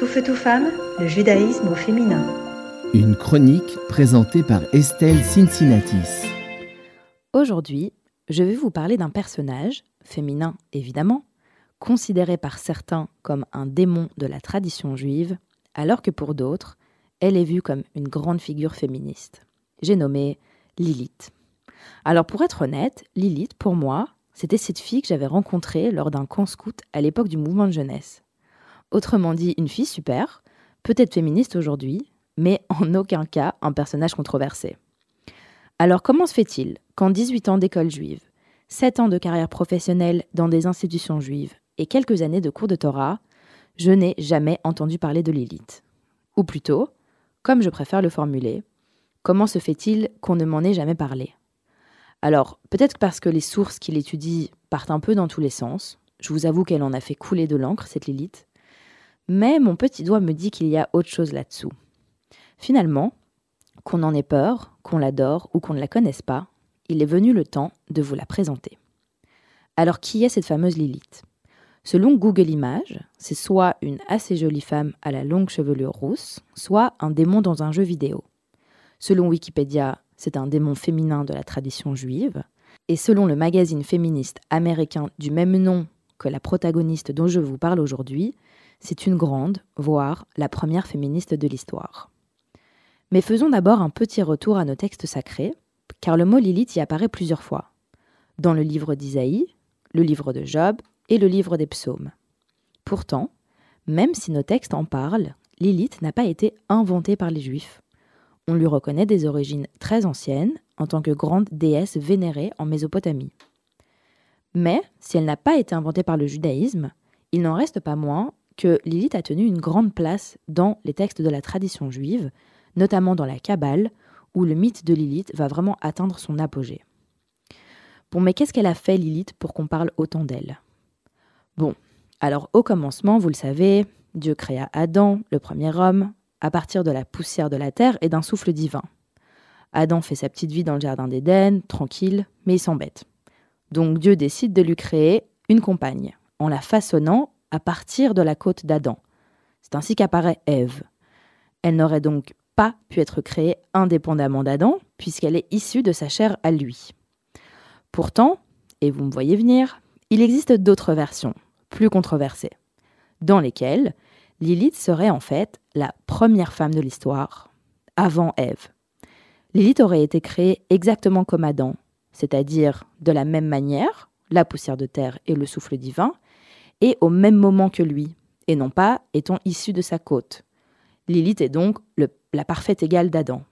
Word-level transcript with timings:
Tout 0.00 0.06
feu, 0.06 0.22
tout 0.22 0.34
femme, 0.34 0.70
le 0.98 1.06
judaïsme 1.06 1.68
au 1.68 1.74
féminin. 1.74 2.24
Une 2.94 3.14
chronique 3.14 3.76
présentée 3.90 4.42
par 4.42 4.62
Estelle 4.72 5.22
Cincinnatis. 5.22 6.26
Aujourd'hui, 7.34 7.92
je 8.30 8.42
vais 8.42 8.54
vous 8.54 8.70
parler 8.70 8.96
d'un 8.96 9.10
personnage, 9.10 9.84
féminin 10.02 10.56
évidemment, 10.72 11.26
considéré 11.80 12.38
par 12.38 12.58
certains 12.58 13.08
comme 13.20 13.44
un 13.52 13.66
démon 13.66 14.08
de 14.16 14.24
la 14.24 14.40
tradition 14.40 14.96
juive, 14.96 15.36
alors 15.74 16.00
que 16.00 16.10
pour 16.10 16.34
d'autres, 16.34 16.78
elle 17.20 17.36
est 17.36 17.44
vue 17.44 17.60
comme 17.60 17.82
une 17.94 18.08
grande 18.08 18.40
figure 18.40 18.74
féministe. 18.74 19.44
J'ai 19.82 19.96
nommé 19.96 20.38
Lilith. 20.78 21.30
Alors 22.06 22.24
pour 22.24 22.40
être 22.40 22.62
honnête, 22.62 23.04
Lilith, 23.16 23.52
pour 23.52 23.76
moi, 23.76 24.08
c'était 24.32 24.56
cette 24.56 24.78
fille 24.78 25.02
que 25.02 25.08
j'avais 25.08 25.26
rencontrée 25.26 25.90
lors 25.90 26.10
d'un 26.10 26.24
camp 26.24 26.46
scout 26.46 26.80
à 26.94 27.02
l'époque 27.02 27.28
du 27.28 27.36
mouvement 27.36 27.66
de 27.66 27.72
jeunesse. 27.72 28.22
Autrement 28.90 29.34
dit, 29.34 29.54
une 29.56 29.68
fille 29.68 29.86
super, 29.86 30.42
peut-être 30.82 31.14
féministe 31.14 31.56
aujourd'hui, 31.56 32.10
mais 32.36 32.60
en 32.68 32.94
aucun 32.94 33.24
cas 33.24 33.54
un 33.62 33.72
personnage 33.72 34.14
controversé. 34.14 34.76
Alors 35.78 36.02
comment 36.02 36.26
se 36.26 36.34
fait-il 36.34 36.78
qu'en 36.94 37.10
18 37.10 37.48
ans 37.48 37.58
d'école 37.58 37.90
juive, 37.90 38.20
7 38.68 39.00
ans 39.00 39.08
de 39.08 39.18
carrière 39.18 39.48
professionnelle 39.48 40.24
dans 40.34 40.48
des 40.48 40.66
institutions 40.66 41.20
juives 41.20 41.54
et 41.78 41.86
quelques 41.86 42.22
années 42.22 42.40
de 42.40 42.50
cours 42.50 42.68
de 42.68 42.76
Torah, 42.76 43.20
je 43.76 43.90
n'ai 43.90 44.14
jamais 44.18 44.58
entendu 44.64 44.98
parler 44.98 45.22
de 45.22 45.32
Lilith 45.32 45.82
Ou 46.36 46.44
plutôt, 46.44 46.90
comme 47.42 47.62
je 47.62 47.70
préfère 47.70 48.02
le 48.02 48.10
formuler, 48.10 48.62
comment 49.22 49.46
se 49.46 49.58
fait-il 49.58 50.10
qu'on 50.20 50.36
ne 50.36 50.44
m'en 50.44 50.60
ait 50.60 50.74
jamais 50.74 50.94
parlé? 50.94 51.34
Alors, 52.22 52.60
peut-être 52.68 52.98
parce 52.98 53.18
que 53.18 53.30
les 53.30 53.40
sources 53.40 53.78
qu'il 53.78 53.96
étudie 53.96 54.50
partent 54.68 54.90
un 54.90 55.00
peu 55.00 55.14
dans 55.14 55.28
tous 55.28 55.40
les 55.40 55.50
sens, 55.50 55.98
je 56.20 56.32
vous 56.34 56.44
avoue 56.44 56.64
qu'elle 56.64 56.82
en 56.82 56.92
a 56.92 57.00
fait 57.00 57.14
couler 57.14 57.46
de 57.46 57.56
l'encre, 57.56 57.86
cette 57.86 58.04
Lilith, 58.04 58.46
mais 59.30 59.60
mon 59.60 59.76
petit 59.76 60.02
doigt 60.02 60.18
me 60.18 60.32
dit 60.32 60.50
qu'il 60.50 60.66
y 60.66 60.76
a 60.76 60.90
autre 60.92 61.08
chose 61.08 61.32
là-dessous. 61.32 61.70
Finalement, 62.58 63.12
qu'on 63.84 64.02
en 64.02 64.12
ait 64.12 64.24
peur, 64.24 64.76
qu'on 64.82 64.98
l'adore 64.98 65.48
ou 65.54 65.60
qu'on 65.60 65.72
ne 65.72 65.78
la 65.78 65.86
connaisse 65.86 66.20
pas, 66.20 66.48
il 66.88 67.00
est 67.00 67.06
venu 67.06 67.32
le 67.32 67.44
temps 67.44 67.70
de 67.90 68.02
vous 68.02 68.16
la 68.16 68.26
présenter. 68.26 68.76
Alors 69.76 70.00
qui 70.00 70.24
est 70.24 70.28
cette 70.28 70.46
fameuse 70.46 70.76
Lilith? 70.76 71.22
Selon 71.84 72.16
Google 72.16 72.50
Images, 72.50 72.98
c'est 73.18 73.36
soit 73.36 73.76
une 73.82 74.00
assez 74.08 74.36
jolie 74.36 74.60
femme 74.60 74.94
à 75.00 75.12
la 75.12 75.22
longue 75.22 75.48
chevelure 75.48 75.92
rousse, 75.92 76.40
soit 76.56 76.94
un 76.98 77.10
démon 77.10 77.40
dans 77.40 77.62
un 77.62 77.70
jeu 77.70 77.84
vidéo. 77.84 78.24
Selon 78.98 79.28
Wikipédia, 79.28 80.02
c'est 80.16 80.36
un 80.36 80.48
démon 80.48 80.74
féminin 80.74 81.24
de 81.24 81.34
la 81.34 81.44
tradition 81.44 81.94
juive. 81.94 82.42
Et 82.88 82.96
selon 82.96 83.26
le 83.26 83.36
magazine 83.36 83.84
féministe 83.84 84.40
américain 84.50 85.06
du 85.20 85.30
même 85.30 85.56
nom 85.56 85.86
que 86.18 86.28
la 86.28 86.40
protagoniste 86.40 87.12
dont 87.12 87.28
je 87.28 87.38
vous 87.38 87.58
parle 87.58 87.78
aujourd'hui, 87.78 88.34
c'est 88.80 89.06
une 89.06 89.16
grande, 89.16 89.58
voire 89.76 90.26
la 90.36 90.48
première 90.48 90.86
féministe 90.86 91.34
de 91.34 91.46
l'histoire. 91.46 92.10
Mais 93.10 93.20
faisons 93.20 93.50
d'abord 93.50 93.80
un 93.80 93.90
petit 93.90 94.22
retour 94.22 94.56
à 94.56 94.64
nos 94.64 94.74
textes 94.74 95.06
sacrés, 95.06 95.54
car 96.00 96.16
le 96.16 96.24
mot 96.24 96.38
Lilith 96.38 96.76
y 96.76 96.80
apparaît 96.80 97.08
plusieurs 97.08 97.42
fois. 97.42 97.72
Dans 98.38 98.54
le 98.54 98.62
livre 98.62 98.94
d'Isaïe, 98.94 99.54
le 99.92 100.02
livre 100.02 100.32
de 100.32 100.44
Job 100.44 100.76
et 101.08 101.18
le 101.18 101.26
livre 101.26 101.56
des 101.56 101.66
psaumes. 101.66 102.12
Pourtant, 102.84 103.30
même 103.86 104.14
si 104.14 104.30
nos 104.30 104.42
textes 104.42 104.74
en 104.74 104.84
parlent, 104.84 105.34
Lilith 105.58 106.00
n'a 106.00 106.12
pas 106.12 106.24
été 106.24 106.54
inventée 106.68 107.16
par 107.16 107.30
les 107.30 107.40
Juifs. 107.40 107.82
On 108.48 108.54
lui 108.54 108.66
reconnaît 108.66 109.06
des 109.06 109.26
origines 109.26 109.66
très 109.78 110.06
anciennes 110.06 110.54
en 110.78 110.86
tant 110.86 111.02
que 111.02 111.10
grande 111.10 111.48
déesse 111.52 111.96
vénérée 111.96 112.50
en 112.58 112.64
Mésopotamie. 112.64 113.32
Mais 114.54 114.80
si 114.98 115.18
elle 115.18 115.24
n'a 115.24 115.36
pas 115.36 115.58
été 115.58 115.74
inventée 115.74 116.02
par 116.02 116.16
le 116.16 116.26
judaïsme, 116.26 116.92
il 117.32 117.42
n'en 117.42 117.54
reste 117.54 117.80
pas 117.80 117.96
moins 117.96 118.32
que 118.60 118.78
Lilith 118.84 119.14
a 119.14 119.22
tenu 119.22 119.46
une 119.46 119.58
grande 119.58 119.94
place 119.94 120.36
dans 120.46 120.80
les 120.84 120.92
textes 120.92 121.22
de 121.22 121.30
la 121.30 121.40
tradition 121.40 121.90
juive, 121.90 122.30
notamment 122.76 123.14
dans 123.14 123.24
la 123.24 123.38
Kabbale, 123.38 123.90
où 124.34 124.44
le 124.44 124.54
mythe 124.54 124.84
de 124.84 124.92
Lilith 124.92 125.34
va 125.34 125.48
vraiment 125.48 125.78
atteindre 125.80 126.18
son 126.18 126.38
apogée. 126.38 126.84
Bon, 128.12 128.20
mais 128.20 128.34
qu'est-ce 128.34 128.52
qu'elle 128.52 128.66
a 128.66 128.74
fait 128.74 128.98
Lilith 128.98 129.32
pour 129.32 129.54
qu'on 129.54 129.66
parle 129.66 129.92
autant 129.96 130.24
d'elle? 130.24 130.60
Bon, 131.56 131.74
alors 132.20 132.50
au 132.52 132.62
commencement, 132.62 133.18
vous 133.18 133.28
le 133.28 133.34
savez, 133.34 133.86
Dieu 134.14 134.34
créa 134.34 134.68
Adam, 134.74 135.20
le 135.32 135.38
premier 135.38 135.74
homme, 135.74 136.12
à 136.42 136.50
partir 136.50 136.84
de 136.84 136.90
la 136.90 137.06
poussière 137.06 137.48
de 137.48 137.56
la 137.56 137.72
terre 137.72 137.96
et 138.02 138.10
d'un 138.10 138.22
souffle 138.22 138.52
divin. 138.52 138.82
Adam 139.72 140.02
fait 140.02 140.16
sa 140.16 140.28
petite 140.28 140.52
vie 140.52 140.64
dans 140.64 140.74
le 140.74 140.80
jardin 140.80 141.08
d'Éden, 141.08 141.62
tranquille, 141.66 142.26
mais 142.44 142.56
il 142.56 142.58
s'embête. 142.58 143.04
Donc 143.72 143.98
Dieu 143.98 144.16
décide 144.16 144.52
de 144.52 144.60
lui 144.60 144.76
créer 144.76 145.22
une 145.48 145.62
compagne, 145.62 146.14
en 146.38 146.48
la 146.48 146.60
façonnant 146.60 147.30
à 147.50 147.60
partir 147.60 148.14
de 148.14 148.22
la 148.22 148.34
côte 148.34 148.66
d'Adam. 148.66 148.98
C'est 149.62 149.74
ainsi 149.74 149.94
qu'apparaît 149.94 150.40
Ève. 150.46 150.82
Elle 151.62 151.76
n'aurait 151.76 152.00
donc 152.00 152.34
pas 152.56 152.74
pu 152.88 153.00
être 153.00 153.20
créée 153.20 153.56
indépendamment 153.74 154.44
d'Adam, 154.44 154.78
puisqu'elle 154.96 155.36
est 155.36 155.52
issue 155.52 155.82
de 155.82 155.92
sa 155.92 156.08
chair 156.08 156.36
à 156.42 156.50
lui. 156.50 156.90
Pourtant, 157.92 158.38
et 158.80 158.90
vous 158.90 159.04
me 159.04 159.10
voyez 159.10 159.36
venir, 159.36 159.80
il 160.10 160.22
existe 160.22 160.52
d'autres 160.52 160.94
versions, 160.94 161.34
plus 161.68 161.90
controversées, 161.90 162.50
dans 163.20 163.40
lesquelles 163.40 163.94
Lilith 164.40 164.76
serait 164.76 165.10
en 165.10 165.20
fait 165.20 165.60
la 165.74 165.94
première 166.06 166.52
femme 166.52 166.74
de 166.74 166.80
l'histoire, 166.80 167.52
avant 167.96 168.32
Ève. 168.36 168.68
Lilith 169.52 169.80
aurait 169.80 170.02
été 170.02 170.20
créée 170.20 170.62
exactement 170.70 171.24
comme 171.24 171.44
Adam, 171.44 171.74
c'est-à-dire 172.12 172.84
de 173.00 173.12
la 173.12 173.24
même 173.24 173.46
manière, 173.46 174.08
la 174.30 174.44
poussière 174.44 174.76
de 174.76 174.86
terre 174.86 175.18
et 175.26 175.34
le 175.34 175.46
souffle 175.46 175.76
divin, 175.76 176.12
et 176.80 176.96
au 177.00 177.08
même 177.08 177.36
moment 177.36 177.70
que 177.70 177.82
lui, 177.82 178.14
et 178.46 178.56
non 178.56 178.70
pas 178.70 179.02
étant 179.14 179.38
issue 179.44 179.72
de 179.72 179.82
sa 179.82 179.98
côte. 179.98 180.42
Lilith 181.08 181.40
est 181.40 181.48
donc 181.48 181.78
la 182.32 182.44
parfaite 182.44 182.82
égale 182.82 183.10
d'Adam. 183.10 183.42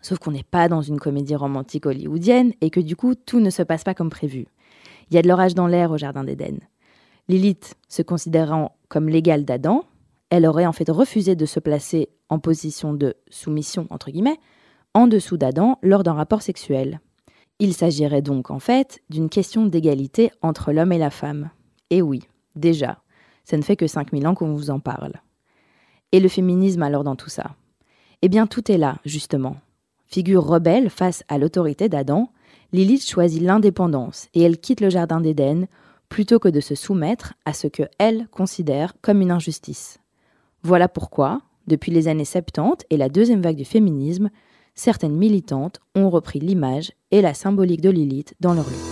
Sauf 0.00 0.18
qu'on 0.18 0.32
n'est 0.32 0.42
pas 0.42 0.68
dans 0.68 0.82
une 0.82 0.98
comédie 0.98 1.36
romantique 1.36 1.86
hollywoodienne 1.86 2.52
et 2.60 2.70
que 2.70 2.80
du 2.80 2.96
coup 2.96 3.14
tout 3.14 3.40
ne 3.40 3.50
se 3.50 3.62
passe 3.62 3.84
pas 3.84 3.94
comme 3.94 4.10
prévu. 4.10 4.46
Il 5.10 5.14
y 5.14 5.18
a 5.18 5.22
de 5.22 5.28
l'orage 5.28 5.54
dans 5.54 5.66
l'air 5.66 5.90
au 5.90 5.98
Jardin 5.98 6.24
d'Éden. 6.24 6.58
Lilith, 7.28 7.74
se 7.88 8.02
considérant 8.02 8.76
comme 8.88 9.08
l'égale 9.08 9.44
d'Adam, 9.44 9.84
elle 10.30 10.46
aurait 10.46 10.66
en 10.66 10.72
fait 10.72 10.90
refusé 10.90 11.36
de 11.36 11.46
se 11.46 11.60
placer 11.60 12.08
en 12.28 12.38
position 12.38 12.94
de 12.94 13.14
soumission, 13.28 13.86
entre 13.90 14.10
guillemets, 14.10 14.40
en 14.94 15.06
dessous 15.06 15.36
d'Adam 15.36 15.78
lors 15.82 16.02
d'un 16.02 16.14
rapport 16.14 16.42
sexuel. 16.42 17.00
Il 17.58 17.74
s'agirait 17.74 18.22
donc 18.22 18.50
en 18.50 18.58
fait 18.58 19.00
d'une 19.08 19.28
question 19.28 19.66
d'égalité 19.66 20.32
entre 20.40 20.72
l'homme 20.72 20.92
et 20.92 20.98
la 20.98 21.10
femme. 21.10 21.50
Et 21.90 22.02
oui, 22.02 22.22
Déjà, 22.56 22.98
ça 23.44 23.56
ne 23.56 23.62
fait 23.62 23.76
que 23.76 23.86
5000 23.86 24.26
ans 24.26 24.34
qu'on 24.34 24.54
vous 24.54 24.70
en 24.70 24.80
parle. 24.80 25.14
Et 26.12 26.20
le 26.20 26.28
féminisme 26.28 26.82
alors 26.82 27.04
dans 27.04 27.16
tout 27.16 27.30
ça? 27.30 27.56
Eh 28.22 28.28
bien 28.28 28.46
tout 28.46 28.70
est 28.70 28.78
là, 28.78 28.98
justement. 29.04 29.56
Figure 30.06 30.44
rebelle 30.44 30.90
face 30.90 31.24
à 31.28 31.38
l'autorité 31.38 31.88
d'Adam, 31.88 32.30
Lilith 32.72 33.08
choisit 33.08 33.42
l'indépendance 33.42 34.28
et 34.34 34.42
elle 34.42 34.58
quitte 34.58 34.80
le 34.80 34.90
Jardin 34.90 35.20
d'Éden 35.20 35.66
plutôt 36.08 36.38
que 36.38 36.48
de 36.48 36.60
se 36.60 36.74
soumettre 36.74 37.34
à 37.44 37.54
ce 37.54 37.66
que 37.66 37.84
elle 37.98 38.28
considère 38.28 38.94
comme 39.00 39.22
une 39.22 39.30
injustice. 39.30 39.98
Voilà 40.62 40.88
pourquoi, 40.88 41.40
depuis 41.66 41.90
les 41.90 42.08
années 42.08 42.26
70 42.26 42.84
et 42.90 42.96
la 42.96 43.08
deuxième 43.08 43.42
vague 43.42 43.56
du 43.56 43.64
féminisme, 43.64 44.30
certaines 44.74 45.16
militantes 45.16 45.80
ont 45.94 46.10
repris 46.10 46.38
l'image 46.38 46.92
et 47.10 47.22
la 47.22 47.34
symbolique 47.34 47.80
de 47.80 47.90
Lilith 47.90 48.34
dans 48.40 48.54
leur 48.54 48.68
lutte. 48.68 48.91